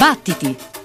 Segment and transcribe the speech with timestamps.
[0.00, 0.79] Battiti!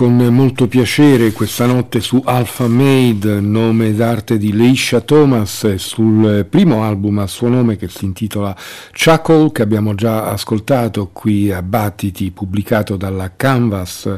[0.00, 6.84] Con molto piacere questa notte su Alpha Made, nome d'arte di Leisha Thomas, sul primo
[6.84, 8.56] album a suo nome che si intitola
[8.92, 14.10] Chuckle, che abbiamo già ascoltato qui a Battiti, pubblicato dalla Canvas.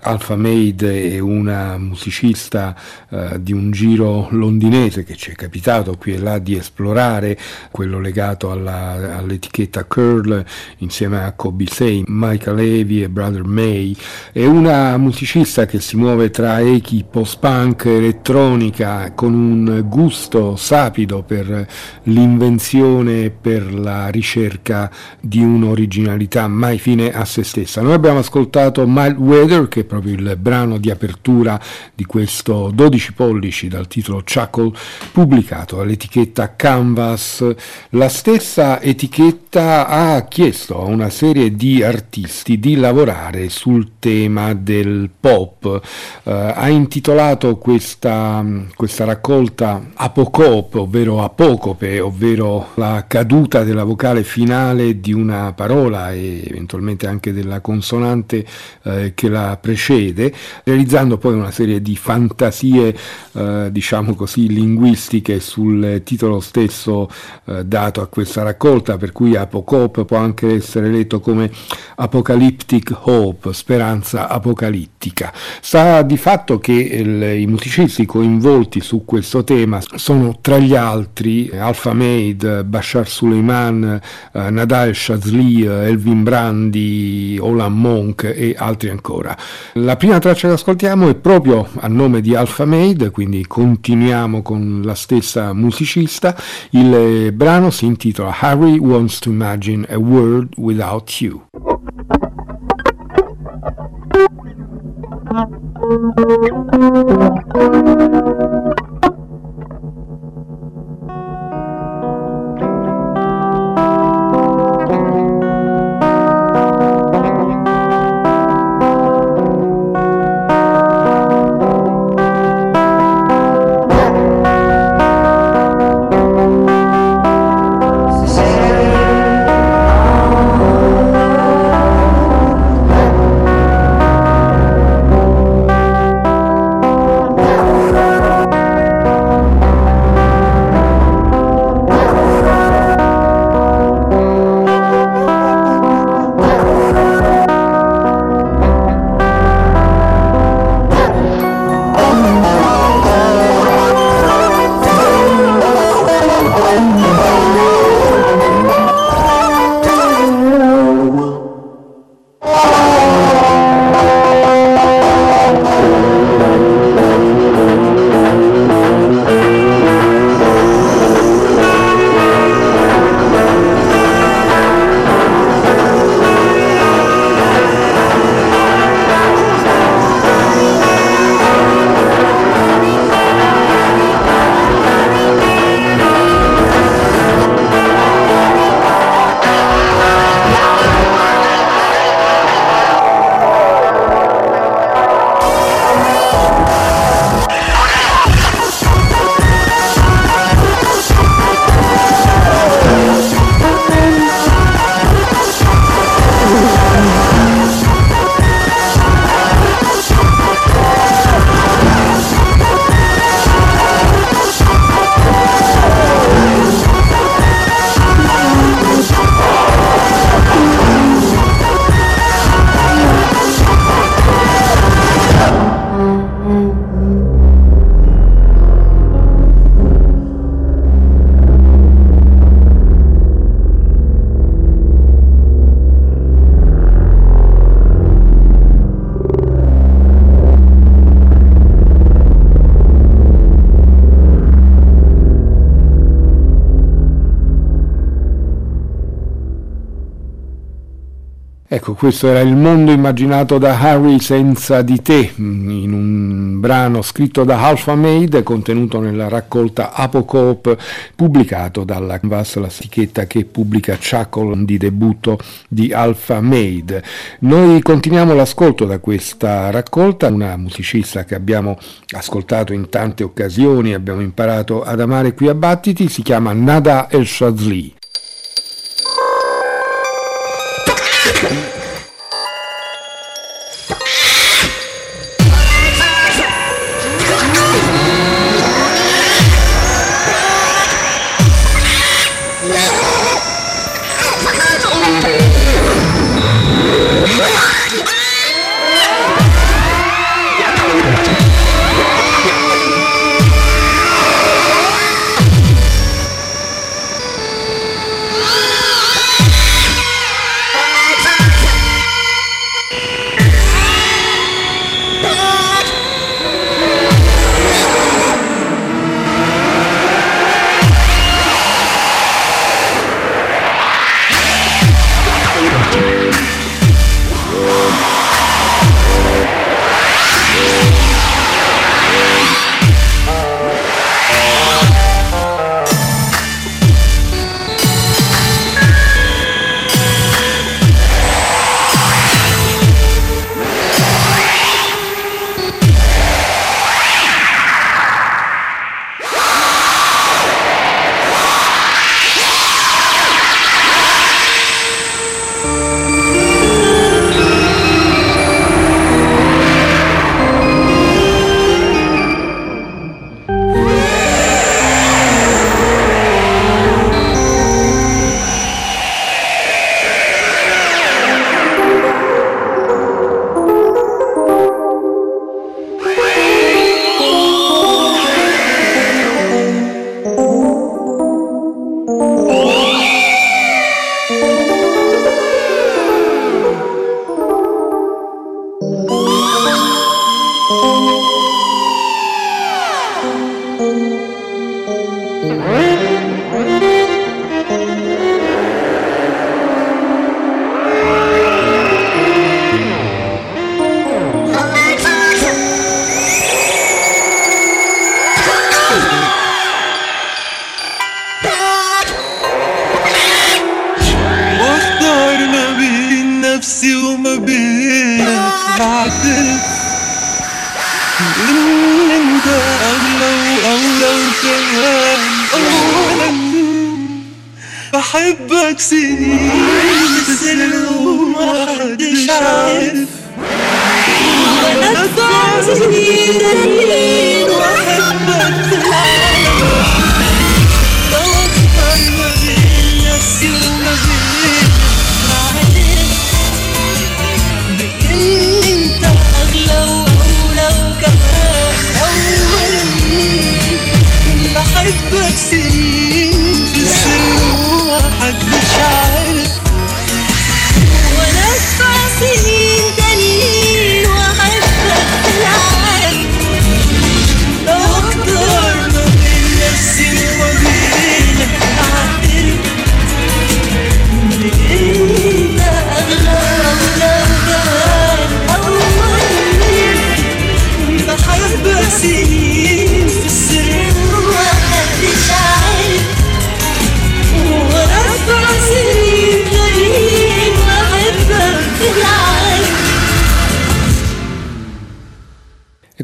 [0.00, 2.74] Alpha Made è una musicista
[3.10, 7.38] eh, di un giro londinese che ci è capitato qui e là di esplorare,
[7.70, 10.42] quello legato alla, all'etichetta Curl
[10.78, 13.94] insieme a Kobe Say, Michael Levy e Brother May.
[14.32, 15.24] È una musicista
[15.66, 21.66] che si muove tra echi post-punk elettronica con un gusto sapido per
[22.04, 24.88] l'invenzione e per la ricerca
[25.20, 27.82] di un'originalità mai fine a se stessa.
[27.82, 31.60] Noi abbiamo ascoltato Mild Weather, che è proprio il brano di apertura
[31.92, 34.70] di questo 12 pollici dal titolo Chuckle,
[35.10, 37.44] pubblicato all'etichetta Canvas.
[37.90, 45.05] La stessa etichetta ha chiesto a una serie di artisti di lavorare sul tema del
[45.08, 45.80] pop,
[46.24, 48.44] eh, ha intitolato questa,
[48.74, 56.42] questa raccolta Apocope, ovvero apocope, ovvero la caduta della vocale finale di una parola e
[56.46, 58.44] eventualmente anche della consonante
[58.82, 60.32] eh, che la precede,
[60.64, 62.96] realizzando poi una serie di fantasie,
[63.32, 67.08] eh, diciamo così, linguistiche sul titolo stesso
[67.44, 71.50] eh, dato a questa raccolta, per cui Apocope può anche essere letto come
[71.96, 75.05] Apocalyptic Hope, speranza apocalittica.
[75.60, 81.50] Sta di fatto che il, i musicisti coinvolti su questo tema sono tra gli altri
[81.52, 84.00] Alpha Maid, Bashar Suleiman,
[84.32, 89.36] eh, Nadal Shazli, Elvin Brandi, Olan Monk e altri ancora.
[89.74, 94.82] La prima traccia che ascoltiamo è proprio a nome di Alpha Maid, quindi continuiamo con
[94.84, 96.36] la stessa musicista.
[96.70, 101.44] Il brano si intitola Harry Wants to Imagine a World Without You.
[105.28, 105.50] Thank
[106.74, 108.35] you.
[252.06, 257.66] Questo era il mondo immaginato da Harry senza di te, in un brano scritto da
[257.66, 260.78] Alpha Made, contenuto nella raccolta Apocope,
[261.16, 267.02] pubblicato dalla Canvas, la etichetta che pubblica Chuckle di debutto di Alpha Made.
[267.40, 271.76] Noi continuiamo l'ascolto da questa raccolta, una musicista che abbiamo
[272.14, 277.26] ascoltato in tante occasioni, abbiamo imparato ad amare qui a Battiti, si chiama Nada El
[277.26, 277.94] Shazli.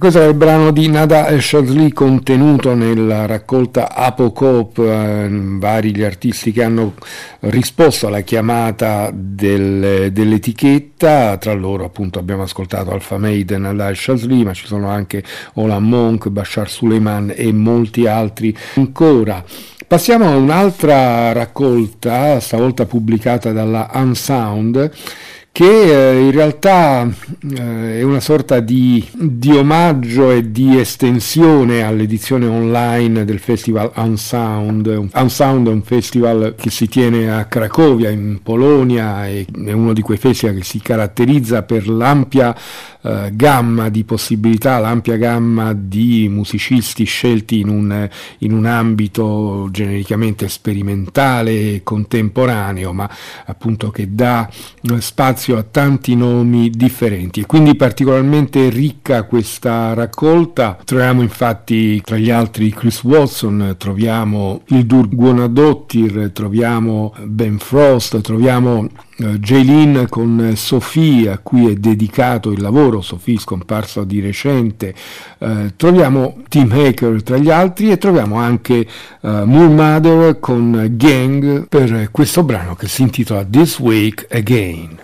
[0.03, 6.51] Questo è il brano di Nada Shazli contenuto nella raccolta Apocope, eh, vari gli artisti
[6.51, 6.95] che hanno
[7.43, 14.53] risposto alla chiamata del- dell'etichetta, tra loro appunto abbiamo ascoltato Alpha Maiden, Nada Shazli, ma
[14.55, 15.23] ci sono anche
[15.55, 19.45] Ola Monk, Bashar Suleiman e molti altri ancora.
[19.87, 24.91] Passiamo a un'altra raccolta, stavolta pubblicata dalla Unsound,
[25.53, 32.47] che eh, in realtà eh, è una sorta di, di omaggio e di estensione all'edizione
[32.47, 35.11] online del festival Unsound.
[35.13, 40.17] Unsound è un festival che si tiene a Cracovia in Polonia è uno di quei
[40.17, 42.57] festival che si caratterizza per l'ampia
[43.03, 50.49] eh, gamma di possibilità, l'ampia gamma di musicisti scelti in un, in un ambito genericamente
[50.49, 53.11] sperimentale e contemporaneo, ma
[53.47, 60.79] appunto che dà eh, spazio a tanti nomi differenti e quindi particolarmente ricca questa raccolta.
[60.85, 68.85] Troviamo infatti tra gli altri Chris Watson, troviamo il Dur Guonadottir, troviamo Ben Frost, troviamo
[68.85, 74.95] eh, Jaylin con Sophie a cui è dedicato il lavoro, Sophie scomparsa di recente,
[75.39, 78.87] eh, troviamo Tim Hacker tra gli altri e troviamo anche eh,
[79.21, 84.99] Moon Mother con Gang per questo brano che si intitola This Week Again.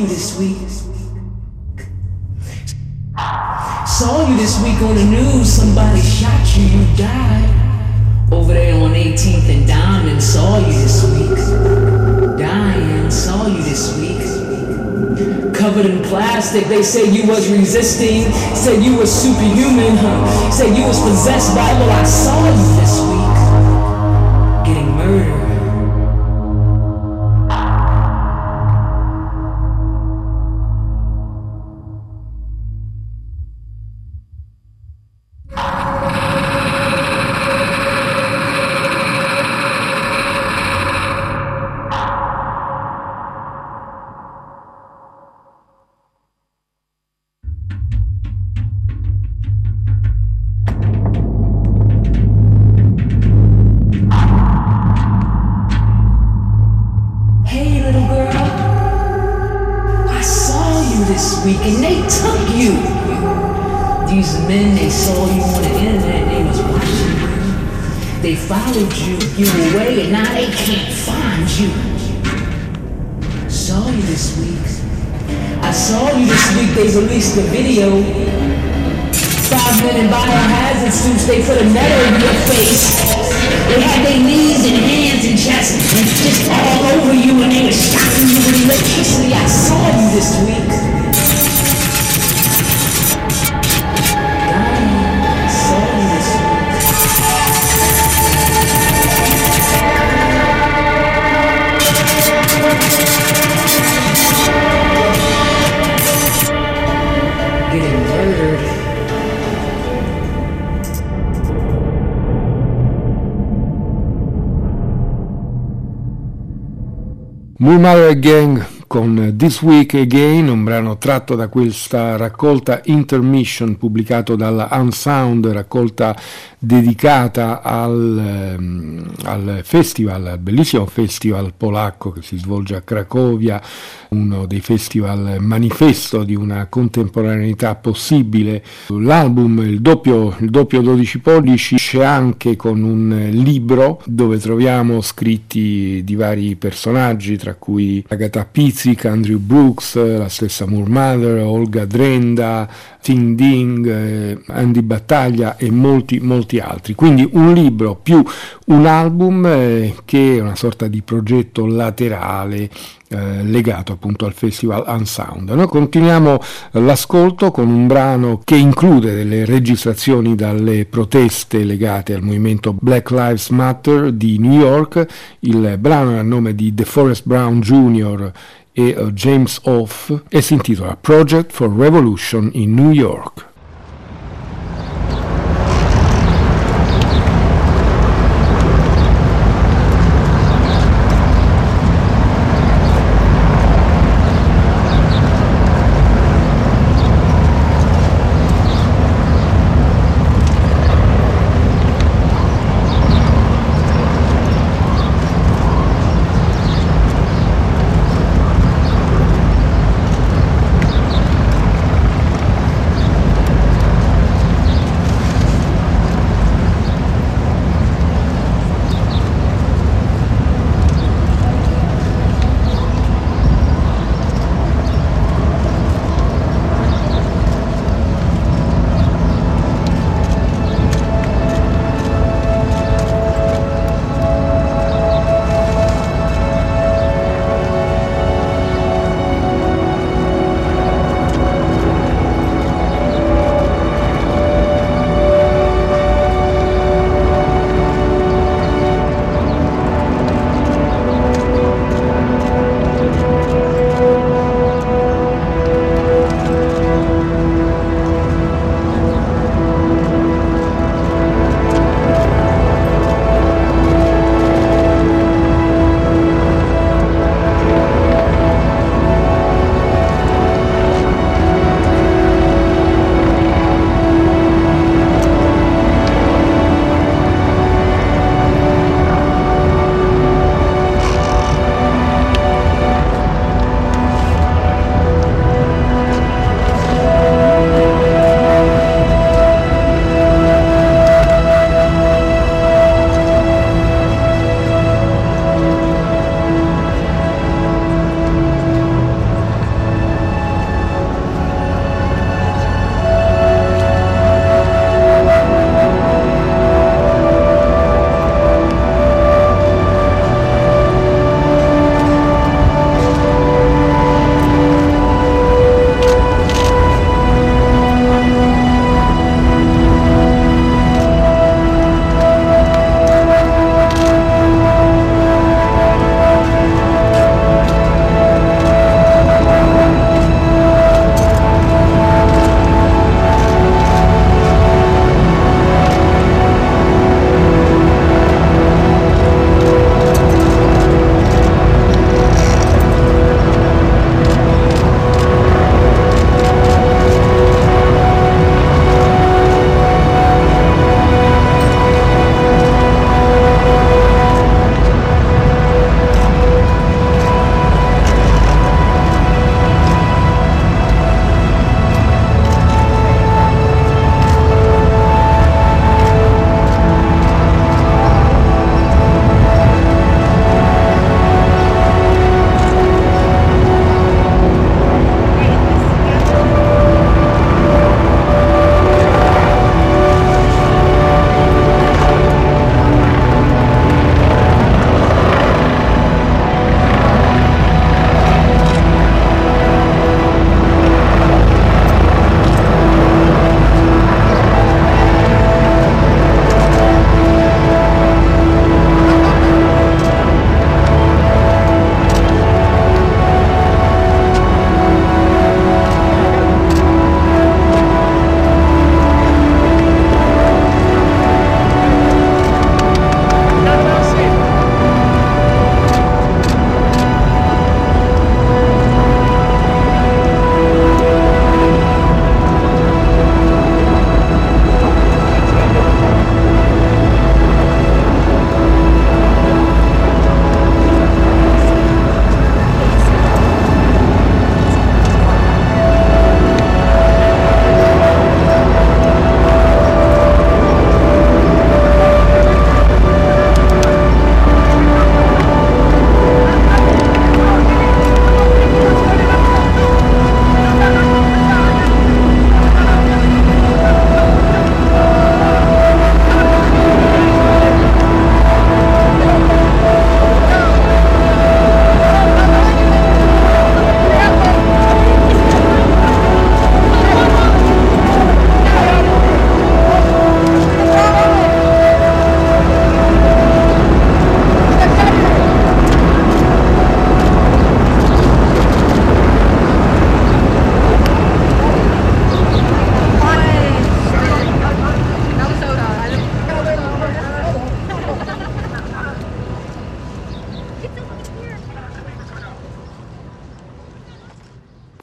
[0.00, 0.56] You this week.
[3.86, 5.52] Saw you this week on the news.
[5.52, 6.64] Somebody shot you.
[6.64, 8.32] You died.
[8.32, 10.22] Over there on 18th and Diamond.
[10.22, 11.36] Saw you this week.
[12.38, 14.24] Dying, saw you this week.
[15.54, 16.64] Covered in plastic.
[16.64, 18.32] They say you was resisting.
[18.54, 19.98] Said you was superhuman.
[19.98, 20.50] Huh?
[20.50, 21.72] Said you was possessed by.
[21.74, 22.80] Well, I saw you
[118.30, 125.48] Gang con This Week Again, un brano tratto da questa raccolta Intermission pubblicato dalla Unsound,
[125.48, 126.16] raccolta
[126.56, 133.60] dedicata al, ehm, al festival, al bellissimo festival polacco che si svolge a Cracovia,
[134.10, 138.62] uno dei festival manifesto di una contemporaneità possibile.
[138.88, 146.02] L'album, il doppio, il doppio 12 pollici, esce anche con un libro dove troviamo scritti
[146.04, 152.68] di vari personaggi, tra cui Agatha Pizzic, Andrew Brooks, la stessa Murmother, Olga Drenda,
[153.02, 156.94] Ting Ding, eh, Andy Battaglia e molti, molti altri.
[156.94, 158.22] Quindi un libro più
[158.66, 162.68] un album eh, che è una sorta di progetto laterale
[163.12, 165.50] eh, legato appunto al festival Unsound.
[165.50, 166.38] Noi continuiamo
[166.74, 173.48] l'ascolto con un brano che include delle registrazioni dalle proteste legate al movimento Black Lives
[173.48, 175.06] Matter di New York.
[175.40, 178.30] Il brano è a nome di DeForest Brown Jr.
[178.72, 183.49] e uh, James Off e si intitola Project for Revolution in New York.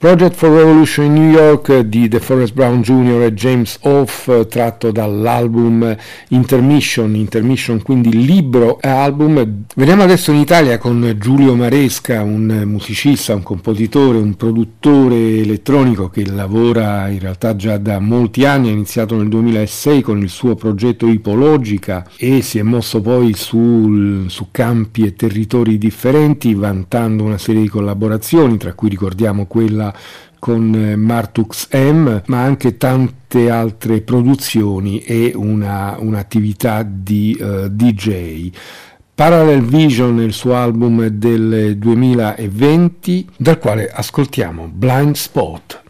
[0.08, 3.24] Project for Revolution in New York di The Forest Brown Jr.
[3.24, 5.94] e James Off tratto dall'album
[6.30, 9.66] Intermission, Intermission quindi libro e album.
[9.76, 16.26] Veniamo adesso in Italia con Giulio Maresca, un musicista, un compositore, un produttore elettronico che
[16.26, 21.06] lavora in realtà già da molti anni, ha iniziato nel 2006 con il suo progetto
[21.06, 27.62] Ipologica e si è mosso poi sul, su campi e territori differenti vantando una serie
[27.62, 29.96] di collaborazioni, tra cui ricordiamo quella
[30.40, 38.52] con eh, Martux M, ma anche tante altre produzioni e una, un'attività di uh, DJ.
[39.14, 45.82] Parallel Vision è il suo album del 2020, dal quale ascoltiamo Blind Spot.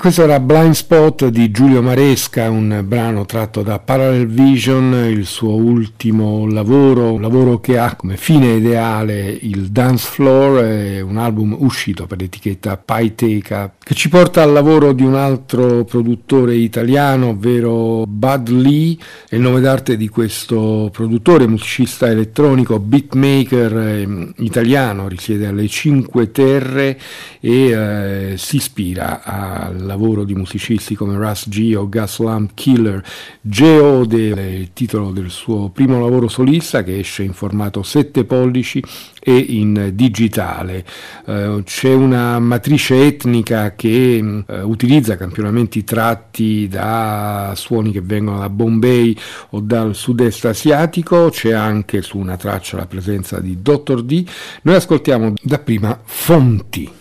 [0.00, 5.54] Questo era Blind Spot di Giulio Maresca, un brano tratto da Parallel Vision, il suo
[5.56, 12.06] ultimo lavoro, un lavoro che ha come fine ideale il dance floor, un album uscito
[12.06, 18.48] per l'etichetta Paiteca, che ci porta al lavoro di un altro produttore italiano, ovvero Bud
[18.48, 18.96] Lee,
[19.28, 26.30] è il nome d'arte di questo produttore, musicista elettronico, beatmaker eh, italiano, risiede alle Cinque
[26.30, 26.98] Terre
[27.40, 33.02] e eh, si ispira al lavoro di musicisti come Russ G o Gus Lamp Killer.
[33.40, 38.82] Geode è il titolo del suo primo lavoro solista che esce in formato 7 pollici
[39.18, 40.84] e in digitale.
[41.24, 48.48] Eh, c'è una matrice etnica che eh, utilizza campionamenti tratti da suoni che vengono da
[48.48, 49.16] Bombay
[49.50, 54.02] o dal sud-est asiatico, c'è anche su una traccia la presenza di Dr.
[54.02, 54.26] D.
[54.62, 56.99] Noi ascoltiamo dapprima Fonti.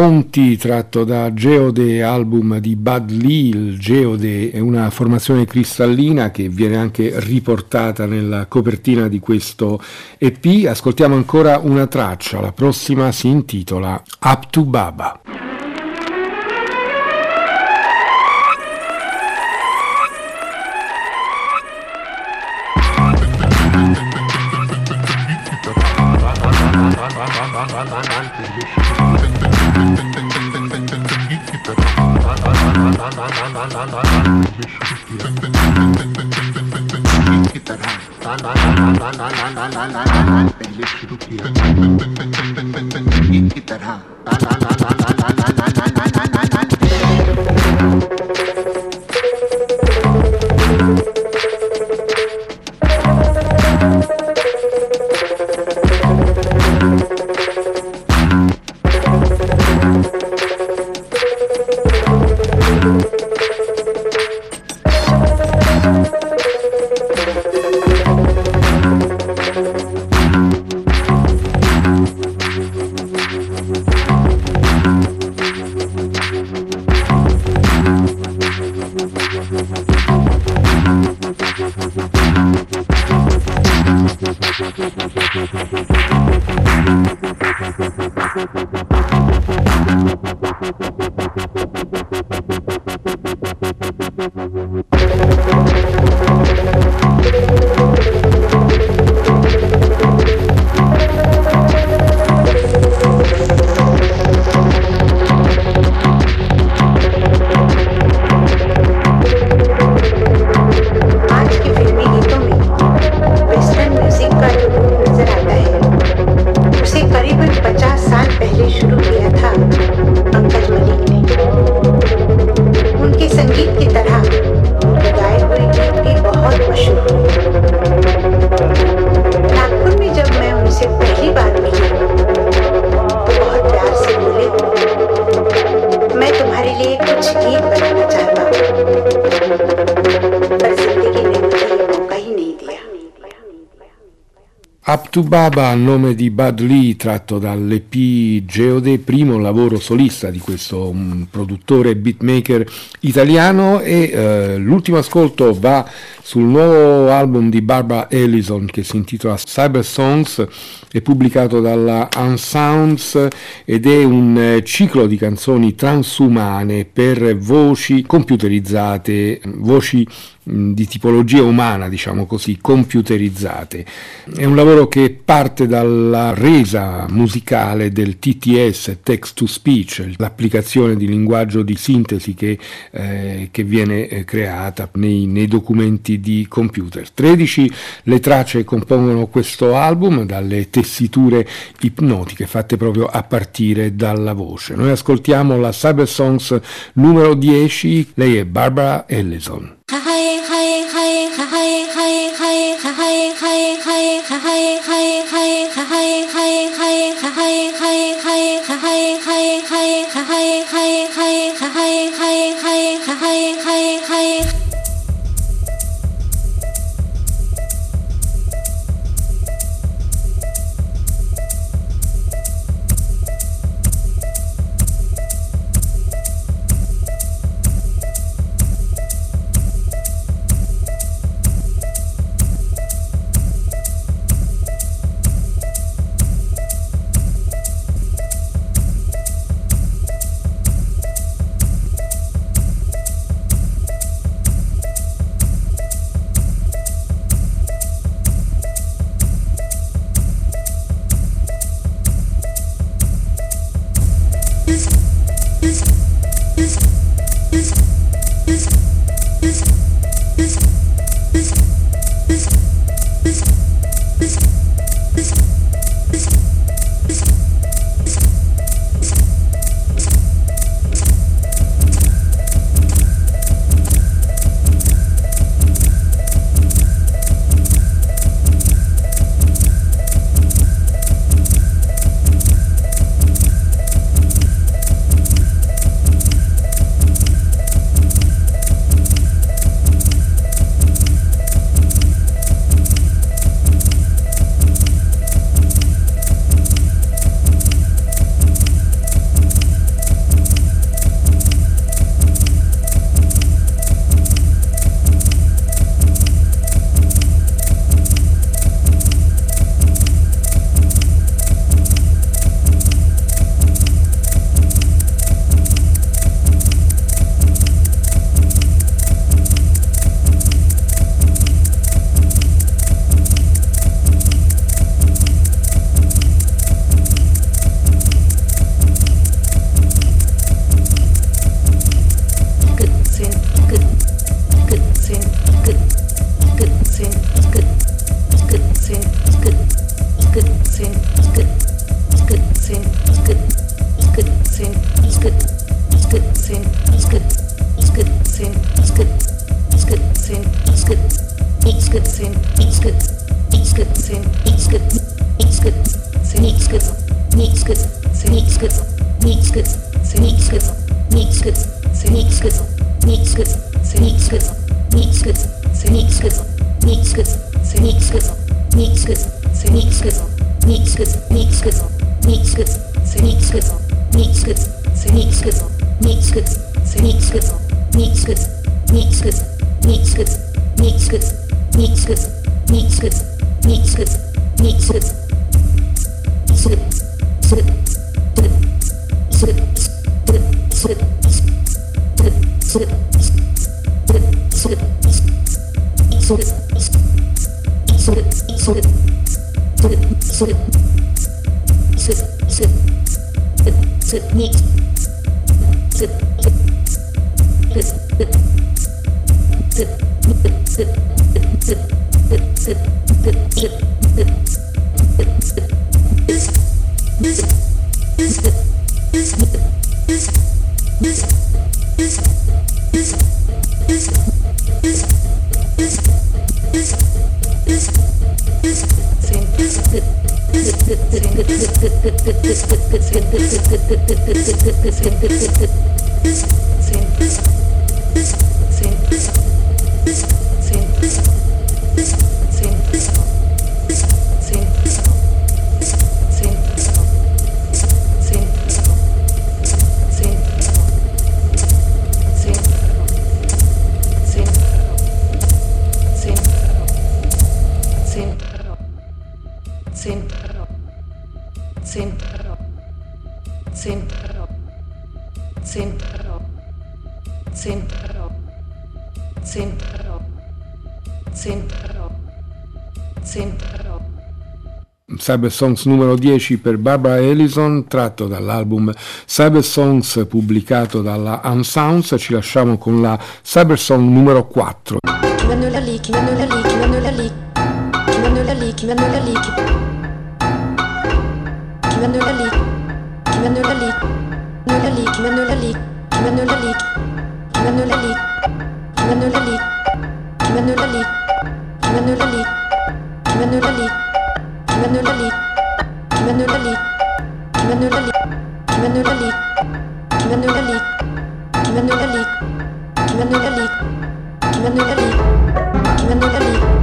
[0.00, 3.48] Fonti tratto da Geode, album di Bud Lee.
[3.50, 9.78] Il Geode è una formazione cristallina che viene anche riportata nella copertina di questo
[10.16, 10.64] EP.
[10.66, 15.20] Ascoltiamo ancora una traccia, la prossima si intitola Up to Baba.
[40.60, 41.44] पहले शुरू किया
[43.48, 44.00] की तरह
[145.22, 151.22] Baba a nome di Bud Lee tratto dall'EP Geode, primo lavoro solista di questo mm,
[151.30, 152.64] produttore beatmaker
[153.00, 155.88] italiano e eh, l'ultimo ascolto va
[156.22, 160.46] sul nuovo album di Barbara Ellison che si intitola Cyber Songs,
[160.92, 163.28] è pubblicato dalla Unsounds
[163.64, 170.06] ed è un eh, ciclo di canzoni transumane per voci computerizzate, voci
[170.42, 173.84] mh, di tipologia umana, diciamo così, computerizzate.
[174.36, 181.06] È un lavoro che parte dalla resa musicale del TTS, Text to Speech, l'applicazione di
[181.06, 182.58] linguaggio di sintesi che,
[182.90, 187.08] eh, che viene eh, creata nei, nei documenti di computer.
[187.10, 187.72] 13
[188.04, 191.46] le tracce compongono questo album, dalle tessiture
[191.80, 194.74] ipnotiche fatte proprio a partire dalla voce.
[194.74, 196.60] Noi ascoltiamo la Cyber Songs
[196.94, 199.78] numero 10, lei è Barbara Ellison.
[199.90, 201.20] Hey, hey, hey.
[475.30, 478.92] Cyber Songs numero 10 per Barbara Ellison, tratto dall'album
[479.26, 482.16] Cyber Songs pubblicato dalla Unsounds.
[482.18, 484.98] Ci lasciamo con la Cyber Song numero 4.
[485.36, 487.30] Chi meno la lì, chi meno la lì, chi meno la lì,
[504.80, 505.28] Manually.
[506.24, 506.74] Manually.
[507.68, 508.12] Manually.
[508.80, 509.30] Manually.
[510.28, 510.78] Manually.
[511.74, 512.24] Manually.
[513.18, 513.66] Manually.
[514.62, 515.08] Manually.
[516.08, 516.79] Manually.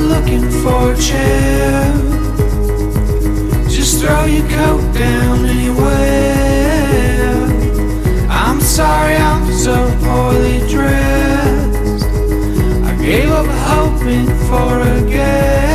[0.00, 1.92] looking for a chair.
[3.68, 7.00] Just throw your coat down anywhere.
[8.28, 12.04] I'm sorry I'm so poorly dressed.
[12.84, 15.69] I gave up hoping for a guest.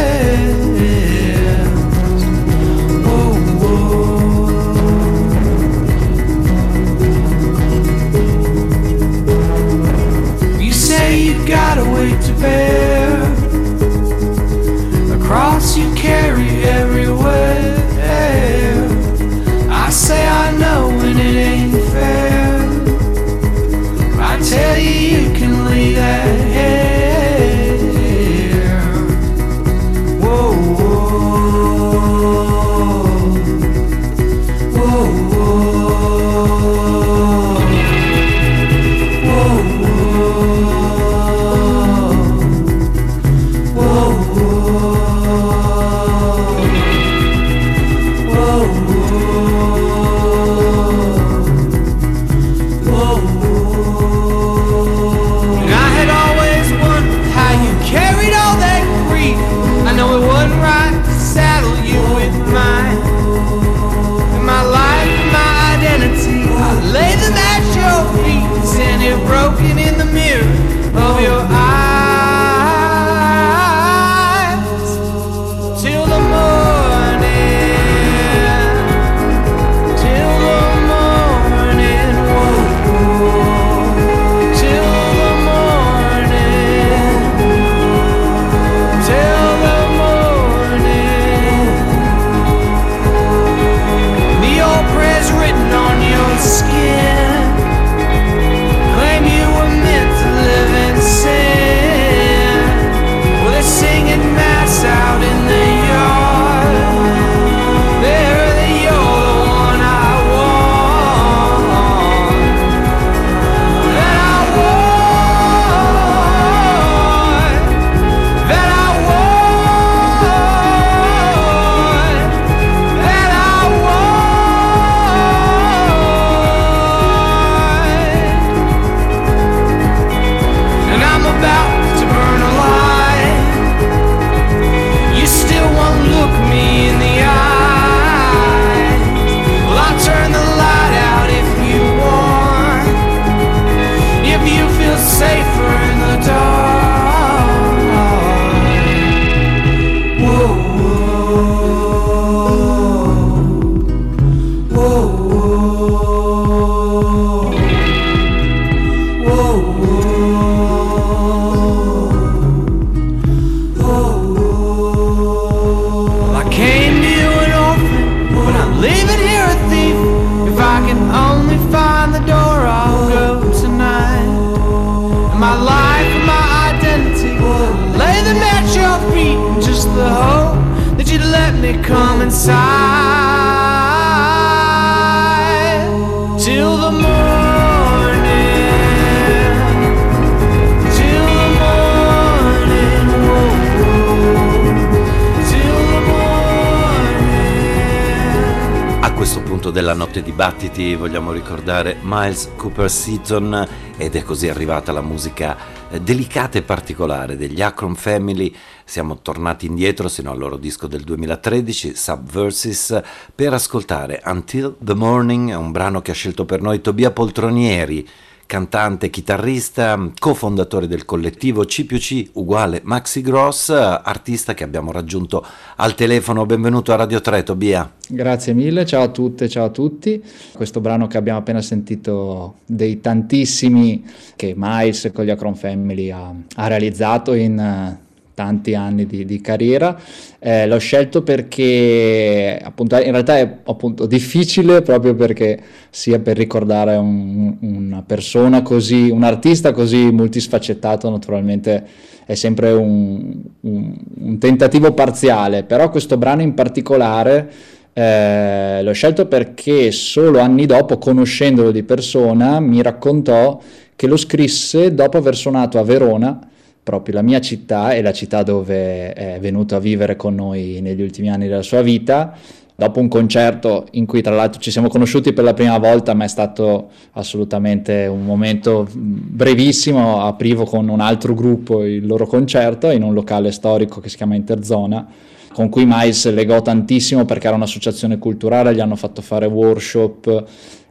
[200.15, 205.57] Notte dibattiti vogliamo ricordare Miles Cooper Seaton ed è così arrivata la musica
[205.89, 208.53] eh, delicata e particolare degli Akron Family.
[208.85, 213.01] Siamo tornati indietro sino al loro disco del 2013, Subverses,
[213.33, 218.07] per ascoltare Until the Morning, un brano che ha scelto per noi Tobia Poltronieri,
[218.45, 225.45] cantante, chitarrista, cofondatore del collettivo C uguale Maxi Gross, artista che abbiamo raggiunto
[225.77, 226.45] al telefono.
[226.45, 227.91] Benvenuto a Radio 3, Tobia.
[228.07, 230.23] Grazie mille, ciao a tutte, ciao a tutti.
[230.53, 236.33] Questo brano che abbiamo appena sentito dei tantissimi che Miles con gli Acron Family ha,
[236.55, 238.03] ha realizzato in
[238.35, 239.99] tanti anni di, di carriera.
[240.37, 245.59] Eh, l'ho scelto perché appunto in realtà è appunto difficile proprio perché
[245.89, 251.83] sia per ricordare un- una persona così, un artista così multisfaccettato naturalmente
[252.25, 257.49] è sempre un, un- un tentativo parziale, però questo brano in particolare
[257.93, 263.59] eh, l'ho scelto perché solo anni dopo, conoscendolo di persona, mi raccontò
[263.95, 266.37] che lo scrisse dopo aver suonato a Verona,
[266.85, 271.01] proprio la mia città e la città dove è venuto a vivere con noi negli
[271.01, 272.37] ultimi anni della sua vita.
[272.75, 276.25] Dopo un concerto in cui tra l'altro ci siamo conosciuti per la prima volta, ma
[276.25, 283.01] è stato assolutamente un momento brevissimo, aprivo con un altro gruppo il loro concerto in
[283.01, 285.07] un locale storico che si chiama Interzona
[285.51, 290.43] con cui Miles legò tantissimo perché era un'associazione culturale, gli hanno fatto fare workshop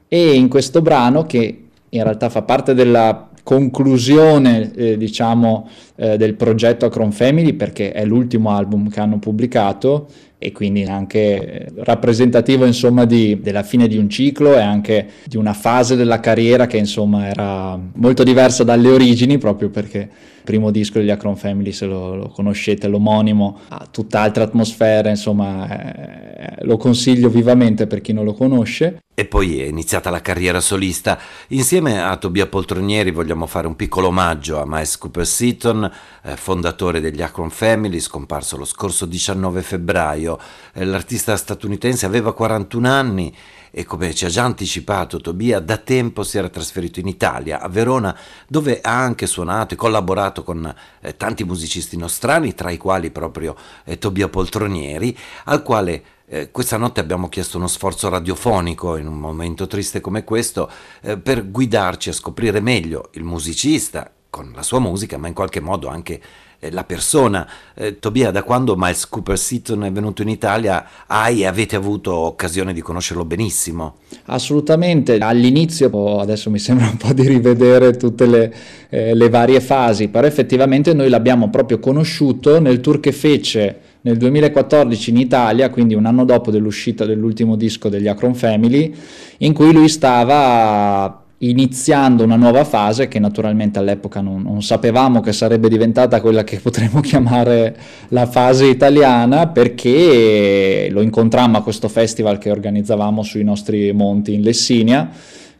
[0.08, 6.34] e in questo brano che in realtà fa parte della conclusione eh, diciamo eh, del
[6.34, 13.04] progetto Acron Family perché è l'ultimo album che hanno pubblicato e quindi anche rappresentativo insomma
[13.04, 17.28] di, della fine di un ciclo e anche di una fase della carriera che insomma
[17.28, 20.08] era molto diversa dalle origini proprio perché
[20.44, 26.64] primo disco degli Acron Family se lo, lo conoscete l'omonimo ha tutt'altra atmosfera insomma eh,
[26.64, 31.16] lo consiglio vivamente per chi non lo conosce E poi è iniziata la carriera solista.
[31.50, 35.88] Insieme a Tobia Poltronieri vogliamo fare un piccolo omaggio a Miles Cooper Seaton,
[36.24, 40.36] eh, fondatore degli Akron Family, scomparso lo scorso 19 febbraio.
[40.72, 43.32] Eh, l'artista statunitense aveva 41 anni
[43.76, 47.68] e come ci ha già anticipato Tobia, da tempo si era trasferito in Italia, a
[47.68, 48.16] Verona,
[48.46, 53.56] dove ha anche suonato e collaborato con eh, tanti musicisti nostrani, tra i quali proprio
[53.84, 59.18] eh, Tobia Poltronieri, al quale eh, questa notte abbiamo chiesto uno sforzo radiofonico in un
[59.18, 60.70] momento triste come questo
[61.02, 65.60] eh, per guidarci a scoprire meglio il musicista con la sua musica, ma in qualche
[65.60, 66.20] modo anche
[66.70, 67.48] la persona.
[67.74, 72.14] Eh, Tobia, da quando Miles Cooper Seaton è venuto in Italia hai e avete avuto
[72.14, 73.96] occasione di conoscerlo benissimo?
[74.26, 78.54] Assolutamente, all'inizio oh, adesso mi sembra un po' di rivedere tutte le,
[78.88, 84.16] eh, le varie fasi, però effettivamente noi l'abbiamo proprio conosciuto nel tour che fece nel
[84.18, 88.94] 2014 in Italia, quindi un anno dopo dell'uscita dell'ultimo disco degli Akron Family,
[89.38, 95.32] in cui lui stava iniziando una nuova fase che naturalmente all'epoca non, non, sapevamo che
[95.32, 97.76] sarebbe diventata quella che potremmo chiamare
[98.08, 104.42] la fase italiana perché lo incontrammo a questo festival che organizzavamo sui nostri monti in
[104.42, 105.10] Lessinia.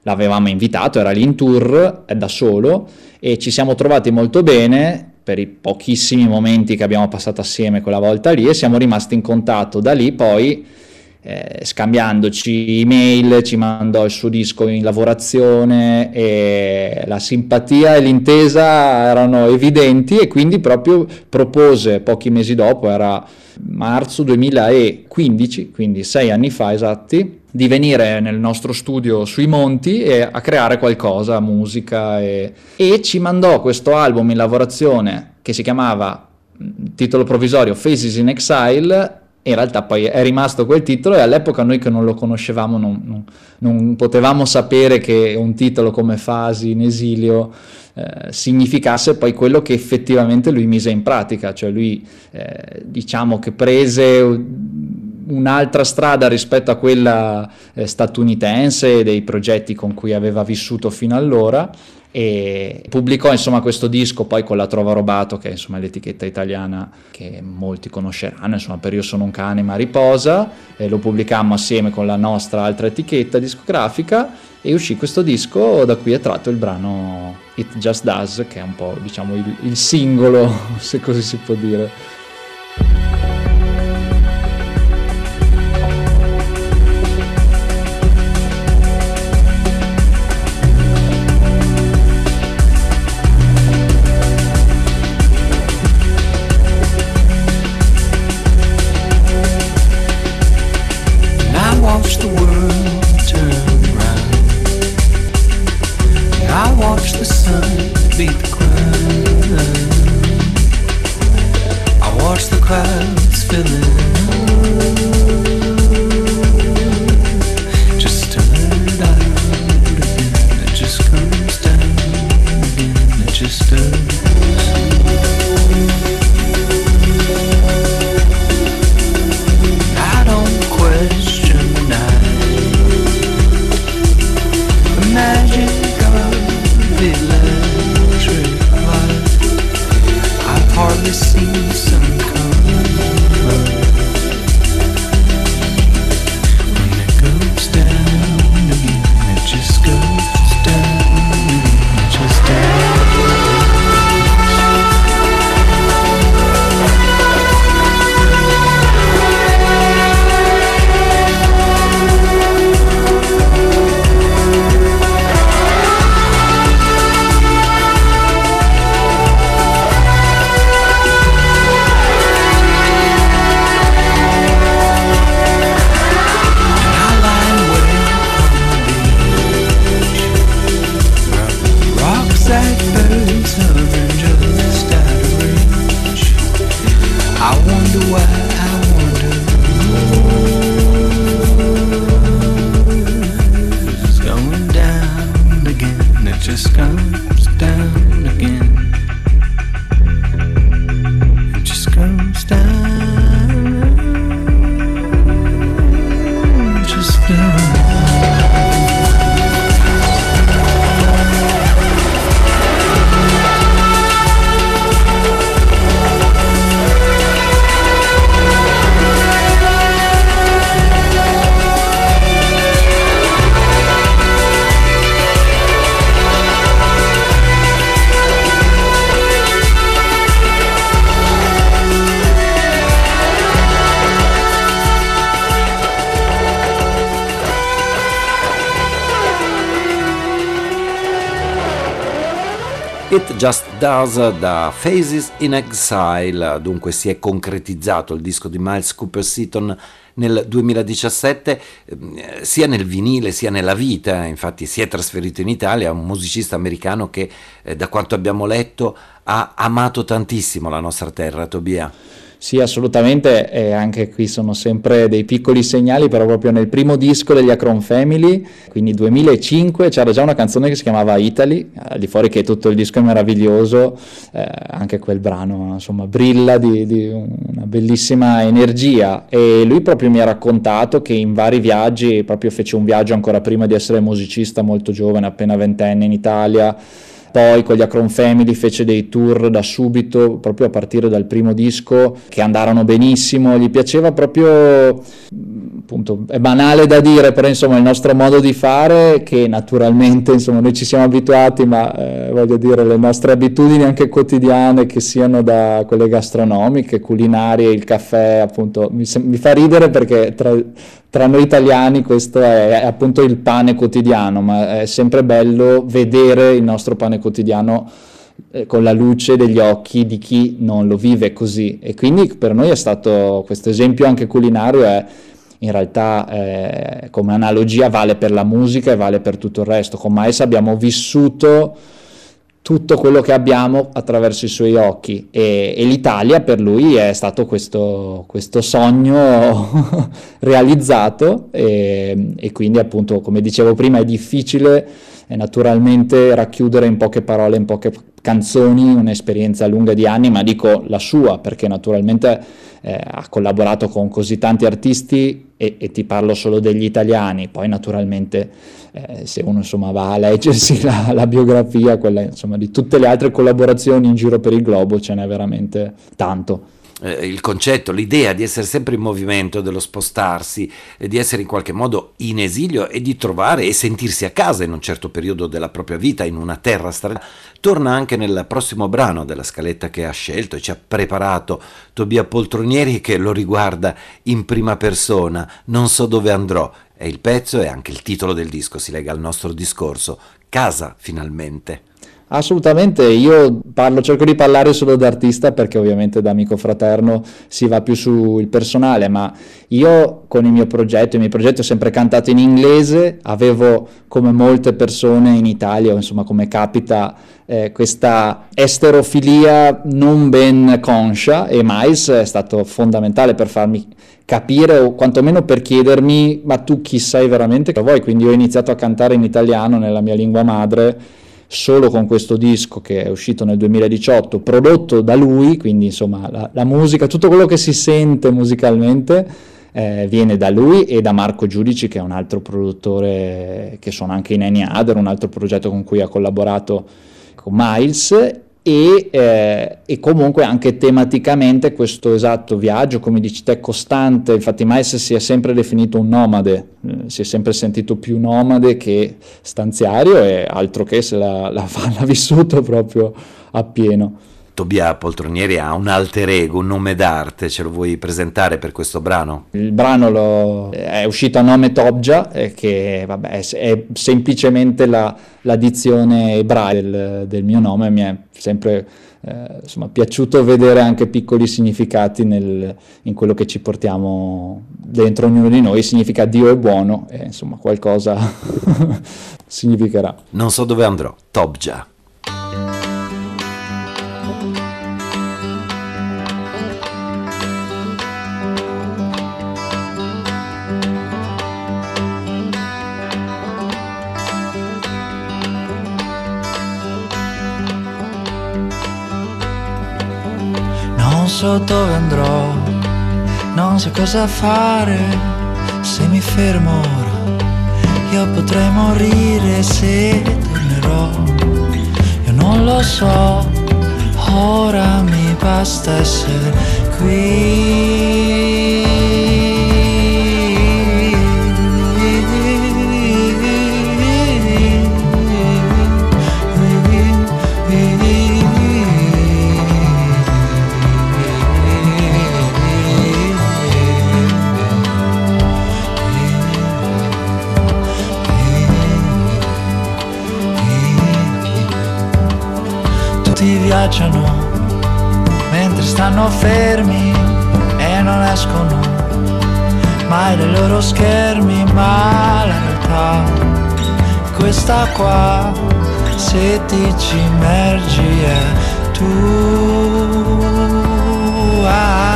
[0.03, 5.39] L'avevamo invitato, era lì in tour da solo e ci siamo trovati molto bene per
[5.39, 9.80] i pochissimi momenti che abbiamo passato assieme quella volta lì e siamo rimasti in contatto
[9.80, 10.66] da lì poi
[11.26, 19.08] eh, scambiandoci email ci mandò il suo disco in lavorazione e la simpatia e l'intesa
[19.08, 23.26] erano evidenti e quindi proprio propose pochi mesi dopo era
[23.70, 30.20] marzo 2015 quindi sei anni fa esatti di venire nel nostro studio sui monti e
[30.22, 36.28] a creare qualcosa, musica e, e ci mandò questo album in lavorazione che si chiamava
[36.94, 41.78] titolo provvisorio Faces in Exile in realtà poi è rimasto quel titolo e all'epoca noi
[41.78, 43.24] che non lo conoscevamo non, non,
[43.59, 47.53] non potevamo sapere che un titolo come Fasi in esilio
[47.95, 53.53] eh, significasse poi quello che effettivamente lui mise in pratica, cioè lui eh, diciamo che
[53.53, 54.20] prese
[55.26, 61.70] un'altra strada rispetto a quella eh, statunitense dei progetti con cui aveva vissuto fino allora
[62.16, 66.88] e pubblicò insomma questo disco poi con la Trova Robato che è insomma l'etichetta italiana
[67.10, 68.54] che molti conosceranno.
[68.54, 72.62] Insomma per Io sono un cane ma riposa e lo pubblicammo assieme con la nostra
[72.62, 78.04] altra etichetta discografica e uscì questo disco da cui è tratto il brano It Just
[78.04, 81.90] Does che è un po' diciamo il, il singolo se così si può dire
[243.85, 249.76] Does da Phases in Exile, dunque si è concretizzato il disco di Miles Cooper Seaton
[250.14, 255.93] nel 2017 eh, sia nel vinile sia nella vita, infatti si è trasferito in Italia,
[255.93, 257.28] un musicista americano che
[257.62, 261.93] eh, da quanto abbiamo letto ha amato tantissimo la nostra terra, Tobia.
[262.39, 267.32] Sì, assolutamente, e anche qui sono sempre dei piccoli segnali, però proprio nel primo disco
[267.32, 272.07] degli Acron Family, quindi 2005, c'era già una canzone che si chiamava Italy, al di
[272.07, 273.99] fuori che tutto il disco è meraviglioso,
[274.32, 279.24] eh, anche quel brano insomma brilla di, di, una bellissima energia.
[279.28, 283.41] E lui proprio mi ha raccontato che in vari viaggi, proprio fece un viaggio ancora
[283.41, 286.76] prima di essere musicista molto giovane, appena ventenne in Italia,
[287.35, 291.53] poi con gli Acron Family fece dei tour da subito, proprio a partire dal primo
[291.53, 295.03] disco, che andarono benissimo, gli piaceva proprio,
[295.85, 300.61] appunto, è banale da dire, però insomma il nostro modo di fare, che naturalmente insomma
[300.61, 305.43] noi ci siamo abituati, ma eh, voglio dire le nostre abitudini anche quotidiane, che siano
[305.43, 310.57] da quelle gastronomiche, culinarie, il caffè, appunto, mi, mi fa ridere perché tra,
[311.11, 316.55] tra noi italiani questo è, è, appunto il pane quotidiano, ma è sempre bello vedere
[316.55, 317.91] il nostro pane quotidiano
[318.53, 321.78] eh, con la luce degli occhi di chi non lo vive così.
[321.82, 325.05] E quindi per noi è stato questo esempio anche culinario è
[325.59, 329.96] in realtà eh, come analogia vale per la musica e vale per tutto il resto.
[329.96, 331.76] Con Maes abbiamo vissuto
[332.64, 337.44] tutto quello che abbiamo attraverso i suoi occhi e, e l'Italia per lui è stato
[337.44, 340.09] questo, questo sogno
[340.40, 344.88] realizzato e, e, quindi appunto come dicevo prima è difficile
[345.28, 350.98] naturalmente racchiudere in poche parole, in poche canzoni un'esperienza lunga di anni, ma dico la
[350.98, 352.40] sua perché naturalmente
[352.80, 357.68] eh, ha collaborato con così tanti artisti e, e ti parlo solo degli italiani, poi
[357.68, 358.50] naturalmente
[358.92, 363.06] eh, se uno insomma, va a leggersi la, la biografia, quella insomma, di tutte le
[363.06, 366.72] altre collaborazioni in giro per il globo, ce n'è veramente tanto.
[367.05, 371.48] Eh, il concetto, l'idea di essere sempre in movimento, dello spostarsi, eh, di essere in
[371.48, 375.46] qualche modo in esilio e di trovare e sentirsi a casa in un certo periodo
[375.46, 377.22] della propria vita, in una terra strana,
[377.61, 381.61] torna anche nel prossimo brano della scaletta che ha scelto e ci ha preparato
[381.92, 387.61] Tobia Poltronieri che lo riguarda in prima persona, Non so dove andrò, è il pezzo
[387.61, 390.18] e anche il titolo del disco, si lega al nostro discorso.
[390.48, 391.92] Casa finalmente.
[392.35, 397.68] Assolutamente, io parlo, cerco di parlare solo da artista perché ovviamente da amico fraterno si
[397.68, 399.32] va più sul personale, ma
[399.68, 404.32] io con il mio progetto, i miei progetti ho sempre cantato in inglese, avevo come
[404.32, 407.14] molte persone in Italia, insomma come capita,
[407.47, 413.87] eh, questa esterofilia non ben conscia e Mais è stato fondamentale per farmi
[414.24, 417.70] capire o quantomeno per chiedermi ma tu chi sei veramente?
[417.70, 422.07] Che vuoi, quindi ho iniziato a cantare in italiano nella mia lingua madre solo con
[422.07, 427.07] questo disco che è uscito nel 2018, prodotto da lui, quindi insomma la, la musica,
[427.07, 429.26] tutto quello che si sente musicalmente
[429.72, 434.14] eh, viene da lui e da Marco Giudici che è un altro produttore che suona
[434.14, 436.86] anche in Any Other, un altro progetto con cui ha collaborato
[437.34, 444.32] con Miles e, eh, e, comunque anche tematicamente questo esatto viaggio, come dici te, costante,
[444.32, 448.78] infatti Miles si è sempre definito un nomade, eh, si è sempre sentito più nomade
[448.78, 453.12] che stanziario e altro che se l'ha, l'ha, l'ha vissuto proprio
[453.50, 454.32] appieno.
[454.55, 459.00] Tobia Poltronieri ha un alter ego, un nome d'arte, ce lo vuoi presentare per questo
[459.00, 459.46] brano?
[459.50, 466.34] Il brano lo, è uscito a nome Tobja, che vabbè, è, semplicemente la, la dizione
[466.34, 468.86] ebraica del, del, mio nome, mi è sempre
[469.22, 475.48] eh, insomma, piaciuto vedere anche piccoli significati nel, in quello che ci portiamo dentro ognuno
[475.48, 478.16] di noi, significa Dio è buono e insomma qualcosa
[479.46, 480.14] significherà.
[480.30, 481.88] Non so dove andrò, Tobja.
[501.45, 502.55] So dove andrò,
[503.55, 504.99] non so cosa fare
[505.82, 507.16] se mi fermo ora.
[508.12, 511.11] Io potrei morire se tornerò,
[512.24, 513.47] io non lo so,
[514.32, 516.51] ora mi basta essere
[516.97, 518.43] qui.
[543.74, 544.22] Viaggiano
[545.50, 547.12] mentre stanno fermi
[547.76, 548.78] e non escono
[550.06, 553.24] mai dai loro schermi, ma la realtà
[554.36, 555.52] questa qua,
[556.14, 558.42] se ti ci immergi è
[558.92, 559.10] tu.
[561.66, 562.13] Ah,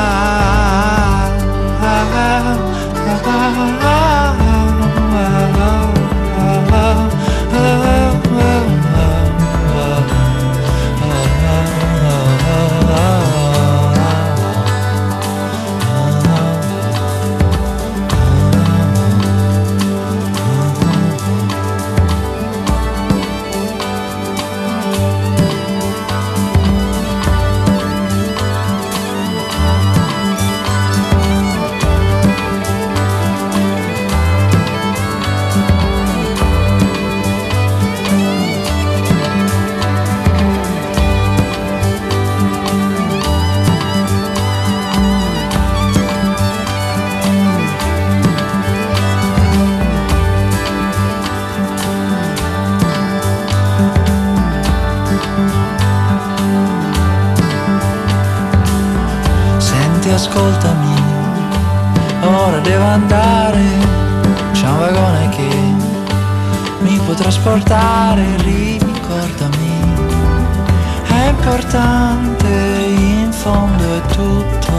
[62.98, 63.62] andare.
[64.52, 65.48] C'è un vagone che
[66.80, 69.66] mi può trasportare, ricordami.
[71.06, 74.72] È importante, in fondo è tutto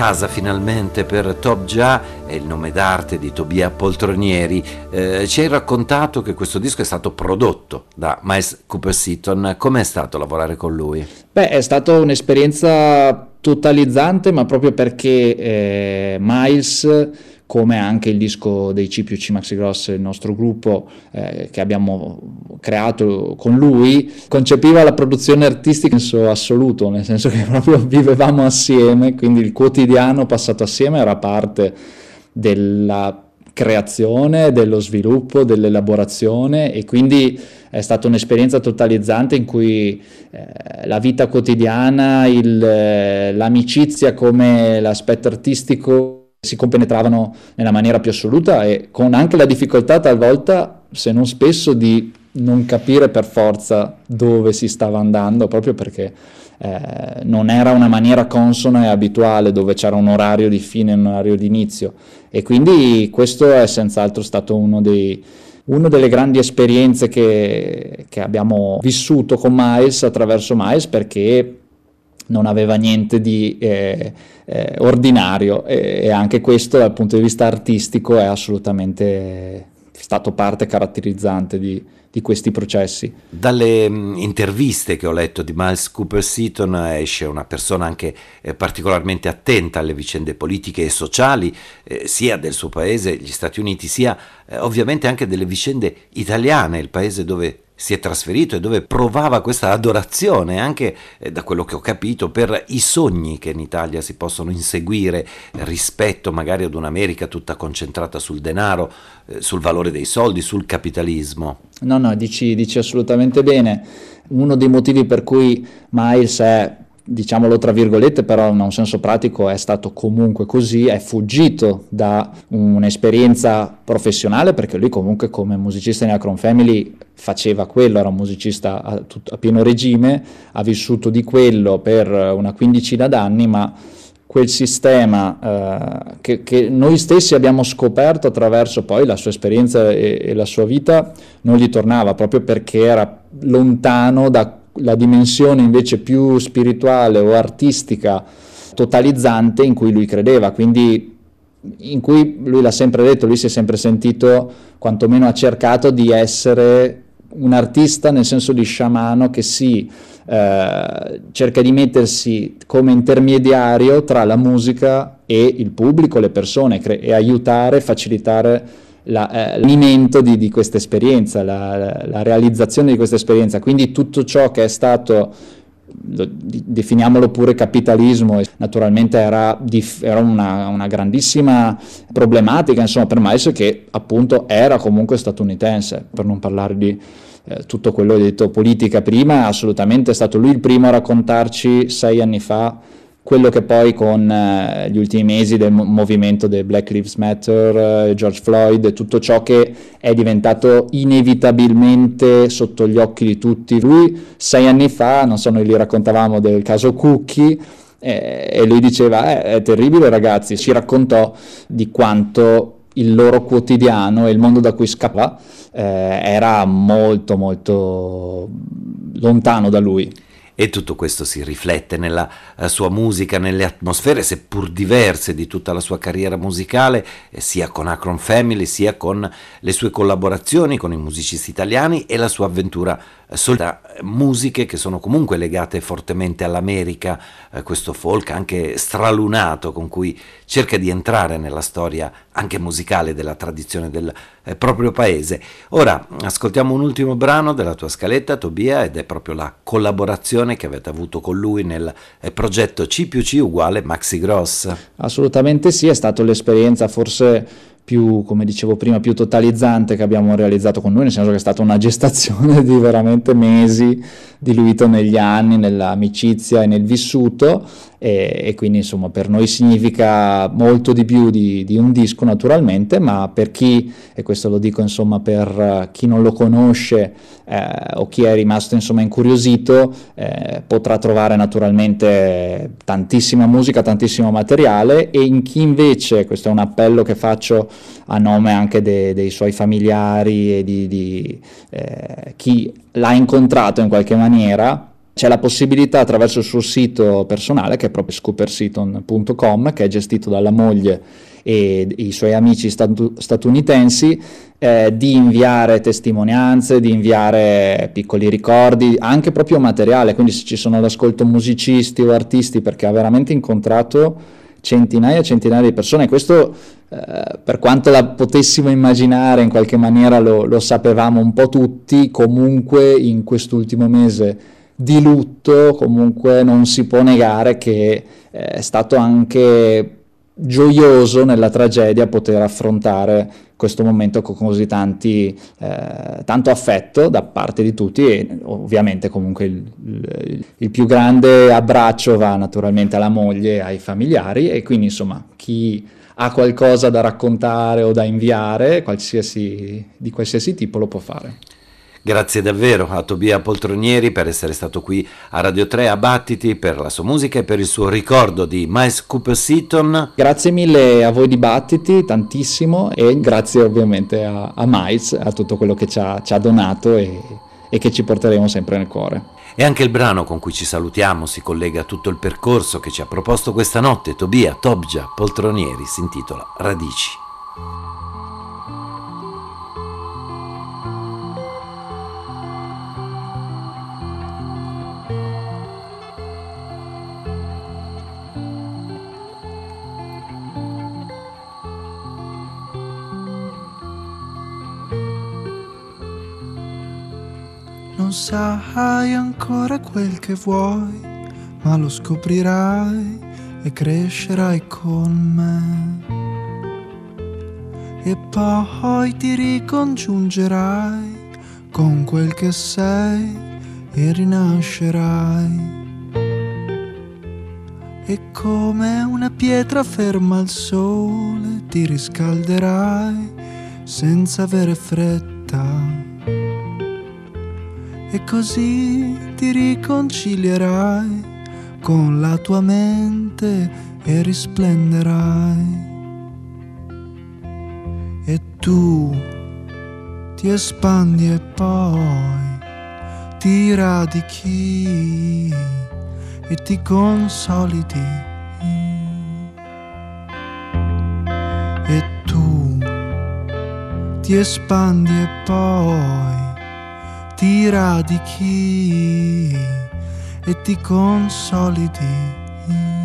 [0.00, 4.64] Casa finalmente per Top Già è il nome d'arte di Tobia Poltronieri.
[4.90, 9.56] Eh, ci hai raccontato che questo disco è stato prodotto da Miles Cooper Seaton.
[9.58, 11.06] Com'è stato lavorare con lui?
[11.30, 17.10] Beh, è stata un'esperienza totalizzante, ma proprio perché eh, Miles,
[17.50, 21.60] come anche il disco dei C più C Maxi Gross, il nostro gruppo eh, che
[21.60, 22.20] abbiamo
[22.60, 28.44] creato con lui, concepiva la produzione artistica in senso assoluto, nel senso che proprio vivevamo
[28.46, 31.74] assieme, quindi il quotidiano passato assieme era parte
[32.30, 33.20] della
[33.52, 37.36] creazione, dello sviluppo, dell'elaborazione e quindi
[37.68, 45.26] è stata un'esperienza totalizzante in cui eh, la vita quotidiana, il, eh, l'amicizia come l'aspetto
[45.26, 51.26] artistico si compenetravano nella maniera più assoluta e con anche la difficoltà talvolta, se non
[51.26, 56.14] spesso, di non capire per forza dove si stava andando, proprio perché
[56.56, 56.80] eh,
[57.24, 61.06] non era una maniera consona e abituale dove c'era un orario di fine e un
[61.06, 61.92] orario di inizio.
[62.30, 65.22] E quindi questo è senz'altro stato uno dei,
[65.64, 71.59] una delle grandi esperienze che, che, abbiamo vissuto con Miles attraverso Miles perché
[72.30, 74.12] non aveva niente di eh,
[74.44, 80.66] eh, ordinario e, e, anche questo dal punto di vista artistico è assolutamente stato parte
[80.66, 83.12] caratterizzante di, di questi processi.
[83.28, 88.54] Dalle mh, interviste che ho letto di Miles Cooper Seaton esce una persona anche eh,
[88.54, 91.54] particolarmente attenta alle vicende politiche e sociali,
[91.84, 94.16] eh, sia del suo paese, gli Stati Uniti, sia
[94.46, 99.40] eh, ovviamente anche delle vicende italiane, il paese dove si è trasferito e dove provava
[99.40, 104.02] questa adorazione, anche eh, da quello che ho capito, per i sogni che in Italia
[104.02, 105.26] si possono inseguire
[105.60, 108.92] rispetto magari ad un'America tutta concentrata sul denaro,
[109.24, 111.60] eh, sul valore dei soldi, sul capitalismo.
[111.80, 113.82] No, no, dici, dici assolutamente bene.
[114.28, 119.48] Uno dei motivi per cui Miles è diciamolo tra virgolette, però in un senso pratico
[119.48, 126.10] è stato comunque così, è fuggito da un'esperienza professionale perché lui comunque come musicista in
[126.10, 130.22] Acron Family faceva quello, era un musicista a, a pieno regime,
[130.52, 133.74] ha vissuto di quello per una quindicina d'anni, ma
[134.30, 140.20] quel sistema eh, che, che, noi stessi abbiamo scoperto attraverso poi la sua esperienza e,
[140.22, 145.98] e la sua vita non gli tornava proprio perché era lontano da la dimensione invece
[145.98, 148.24] più spirituale o artistica
[148.74, 151.16] totalizzante in cui lui credeva, quindi
[151.78, 156.10] in cui lui l'ha sempre detto, lui si è sempre sentito, quantomeno ha cercato di
[156.10, 157.02] essere
[157.32, 159.88] un artista nel senso di sciamano che si
[160.26, 167.00] eh, cerca di mettersi come intermediario tra la musica e il pubblico, le persone cre-
[167.00, 173.16] e aiutare, facilitare la, eh, l'alimento di, di questa esperienza, la, la realizzazione di questa
[173.16, 173.58] esperienza.
[173.60, 175.32] Quindi tutto ciò che è stato
[176.08, 179.58] lo, definiamolo pure capitalismo, naturalmente era,
[180.00, 181.78] era una, una, grandissima
[182.12, 187.00] problematica insomma, per Miles che appunto era comunque statunitense, per non parlare di
[187.44, 190.90] eh, tutto quello che ho detto politica prima, assolutamente è stato lui il primo a
[190.90, 192.78] raccontarci sei anni fa
[193.30, 198.08] quello che poi con eh, gli ultimi mesi del mo- movimento del Black Lives Matter,
[198.08, 203.80] eh, George Floyd, tutto ciò che è diventato inevitabilmente sotto gli occhi di tutti.
[203.80, 207.56] Lui sei anni fa, non so, noi gli raccontavamo del caso Cookie,
[208.00, 211.32] eh, e lui diceva eh, è terribile ragazzi, ci raccontò
[211.68, 215.38] di quanto il loro quotidiano e il mondo da cui scappava
[215.70, 218.48] eh, era molto molto
[219.20, 220.12] lontano da lui.
[220.60, 225.72] E tutto questo si riflette nella uh, sua musica, nelle atmosfere, seppur diverse di tutta
[225.72, 229.26] la sua carriera musicale, eh, sia con Akron Family, sia con
[229.60, 233.80] le sue collaborazioni con i musicisti italiani e la sua avventura eh, solita.
[234.02, 237.20] Musiche che sono comunque legate fortemente all'America,
[237.52, 243.34] eh, questo folk anche stralunato con cui cerca di entrare nella storia anche musicale della
[243.34, 244.12] tradizione del
[244.42, 245.40] eh, proprio paese.
[245.70, 250.66] Ora ascoltiamo un ultimo brano della tua scaletta, Tobia, ed è proprio la collaborazione che
[250.66, 254.74] avete avuto con lui nel eh, progetto C più C uguale Maxi Gross.
[254.96, 260.80] Assolutamente sì, è stata l'esperienza forse più, come dicevo prima, più totalizzante che abbiamo realizzato
[260.80, 264.00] con lui, nel senso che è stata una gestazione di veramente mesi,
[264.38, 267.66] diluito negli anni, nell'amicizia e nel vissuto,
[267.98, 272.98] e, e, quindi insomma per noi significa molto di più di, di, un disco naturalmente,
[272.98, 277.12] ma per chi, e questo lo dico insomma per chi non lo conosce
[277.44, 285.10] eh, o chi è rimasto insomma incuriosito, eh, potrà trovare naturalmente tantissima musica, tantissimo materiale.
[285.10, 287.68] E in chi invece, questo è un appello che faccio
[288.06, 291.40] a nome anche de, dei suoi familiari e di, di
[291.70, 297.76] eh, chi l'ha incontrato in qualche maniera, c'è la possibilità attraverso il suo sito personale,
[297.76, 304.20] che è proprio scooperseaton.com, che è gestito dalla moglie e i suoi amici statu- statunitensi,
[304.58, 310.76] eh, di inviare testimonianze, di inviare piccoli ricordi, anche proprio materiale, quindi se ci sono
[310.76, 316.08] all'ascolto musicisti o artisti, perché ha veramente incontrato centinaia e centinaia di persone.
[316.08, 316.54] Questo,
[316.88, 322.10] eh, per quanto la potessimo immaginare, in qualche maniera lo, lo sapevamo un po' tutti,
[322.10, 324.38] comunque in quest'ultimo mese
[324.74, 329.96] di lutto, comunque non si può negare che eh, è stato anche
[330.34, 333.30] gioioso nella tragedia poter affrontare
[333.60, 339.44] questo momento con così tanti, eh, tanto affetto da parte di tutti e ovviamente comunque
[339.44, 345.22] il, il, il, più grande abbraccio va naturalmente alla moglie ai familiari e quindi insomma
[345.36, 351.36] chi ha qualcosa da raccontare o da inviare qualsiasi, di qualsiasi tipo lo può fare.
[352.02, 356.80] Grazie davvero a Tobia Poltronieri per essere stato qui a Radio 3 a Battiti, per
[356.80, 360.12] la sua musica e per il suo ricordo di Miles Cooper Seaton.
[360.14, 365.58] Grazie mille a voi di Battiti, tantissimo, e grazie ovviamente a, a Miles, a tutto
[365.58, 367.20] quello che ci ha, ci ha donato e,
[367.68, 369.22] e che ci porteremo sempre nel cuore.
[369.54, 372.90] E anche il brano con cui ci salutiamo si collega a tutto il percorso che
[372.90, 377.10] ci ha proposto questa notte Tobia Tobgia Poltronieri, si intitola Radici.
[398.10, 401.00] Non sai ancora quel che vuoi,
[401.62, 403.20] ma lo scoprirai
[403.62, 406.02] e crescerai con me.
[408.02, 411.28] E poi ti ricongiungerai
[411.70, 413.32] con quel che sei
[413.92, 415.78] e rinascerai.
[418.06, 423.34] E come una pietra ferma al sole ti riscalderai
[423.84, 425.99] senza avere fretta
[428.12, 431.22] e così ti riconcilierai
[431.80, 433.70] con la tua mente
[434.02, 435.88] e risplenderai.
[438.24, 439.14] E tu
[440.34, 442.58] ti espandi e poi
[443.38, 445.54] ti radichi
[446.48, 448.28] e ti consolidi.
[451.86, 452.78] E tu
[454.20, 456.49] ti espandi e poi
[457.40, 459.56] ti radichi
[460.44, 462.99] e ti consolidi.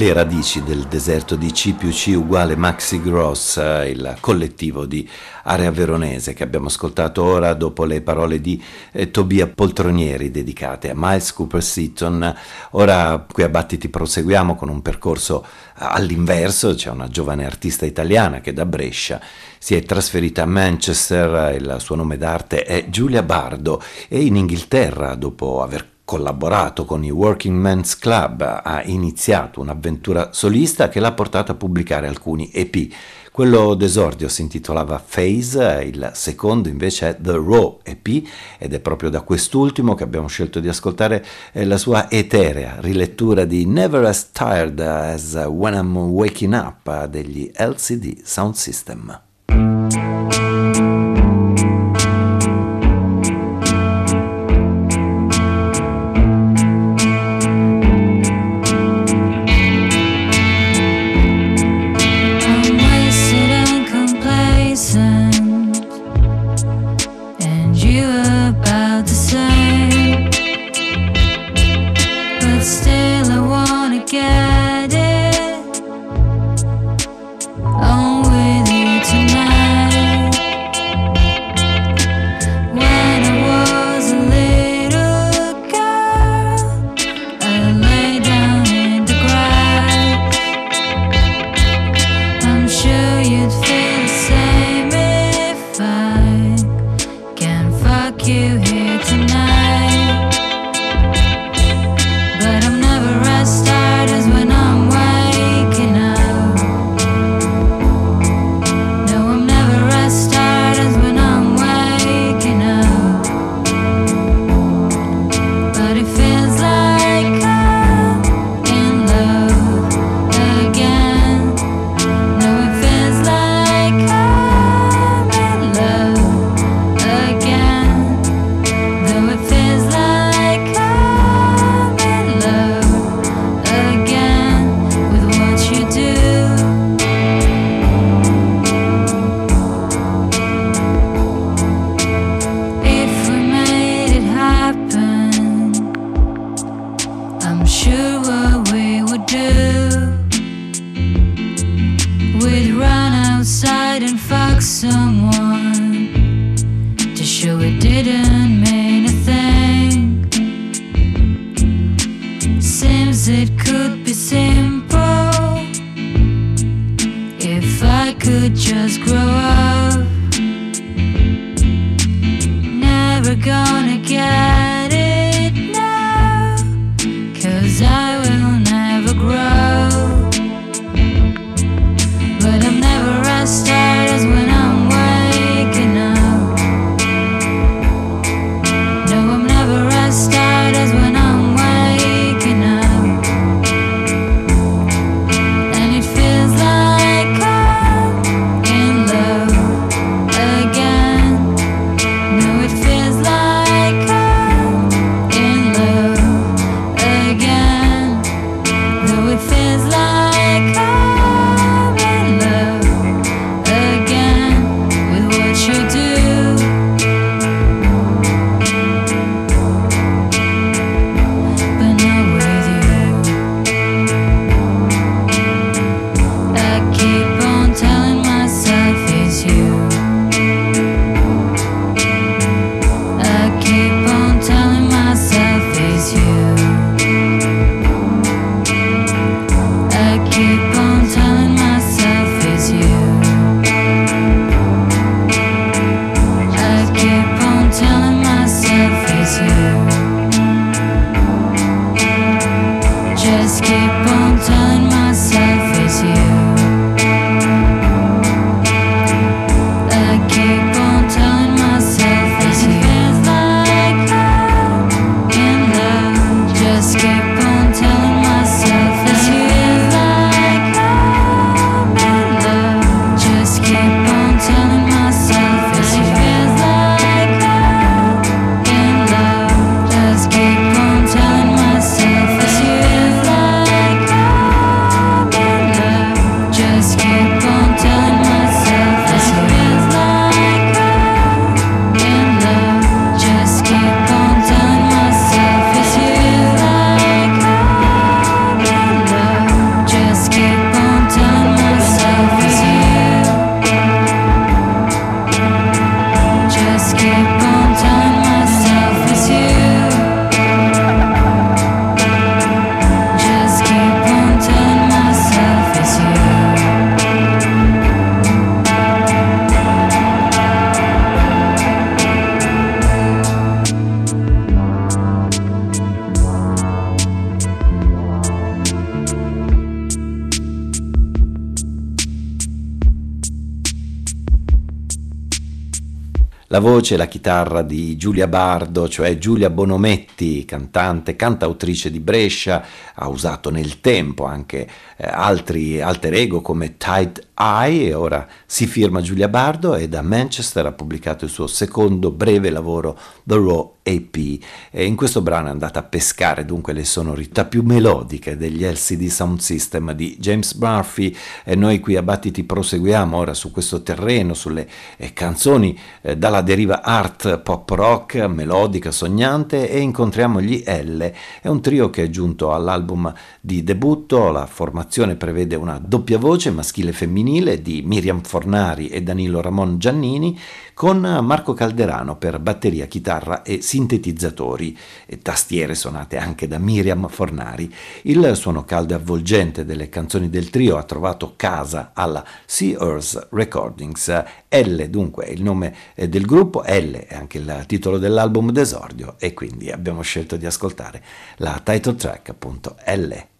[0.00, 5.06] le radici del deserto di C più C uguale Maxi Gross, eh, il collettivo di
[5.42, 8.62] Area Veronese che abbiamo ascoltato ora dopo le parole di
[8.92, 12.34] eh, Tobia Poltronieri dedicate a Miles Cooper Seaton.
[12.70, 15.46] Ora qui a Battiti proseguiamo con un percorso eh,
[15.80, 19.20] all'inverso, c'è una giovane artista italiana che da Brescia
[19.58, 24.36] si è trasferita a Manchester, eh, il suo nome d'arte è Giulia Bardo e in
[24.36, 31.12] Inghilterra dopo aver collaborato con i Working Men's Club, ha iniziato un'avventura solista che l'ha
[31.12, 32.92] portato a pubblicare alcuni EP.
[33.30, 38.26] Quello d'esordio si intitolava Phase, il secondo invece è The Raw EP
[38.58, 43.44] ed è proprio da quest'ultimo che abbiamo scelto di ascoltare eh, la sua eterea rilettura
[43.44, 49.29] di Never As Tired As When I'm Waking Up eh, degli LCD Sound System.
[336.90, 342.64] Voce la chitarra di Giulia Bardo, cioè Giulia Bonometti, cantante, cantautrice di Brescia,
[342.94, 348.66] ha usato nel tempo anche eh, altri alter ego come Tight Eye e ora si
[348.66, 353.74] firma Giulia Bardo e da Manchester ha pubblicato il suo secondo breve lavoro The Raw
[353.90, 354.16] AP
[354.70, 359.06] e in questo brano è andata a pescare dunque le sonorità più melodiche degli LCD
[359.06, 361.14] Sound System di James Murphy.
[361.44, 366.40] E noi qui a Battiti proseguiamo ora su questo terreno, sulle eh, canzoni eh, dalla
[366.40, 371.10] deriva art pop rock, melodica, sognante e incontriamo gli L,
[371.40, 376.50] è un trio che è giunto all'album di debutto, la formazione prevede una doppia voce
[376.50, 380.38] maschile e femminile di Miriam Fornari e Danilo Ramon Giannini
[380.80, 384.74] con Marco Calderano per batteria, chitarra e sintetizzatori
[385.04, 387.70] e tastiere suonate anche da Miriam Fornari.
[388.04, 393.28] Il suono caldo e avvolgente delle canzoni del trio ha trovato casa alla Sea Earth
[393.30, 394.24] Recordings.
[394.48, 399.16] L dunque è il nome eh, del gruppo, L è anche il titolo dell'album d'esordio
[399.18, 401.04] e quindi abbiamo scelto di ascoltare
[401.36, 403.39] la title track appunto L.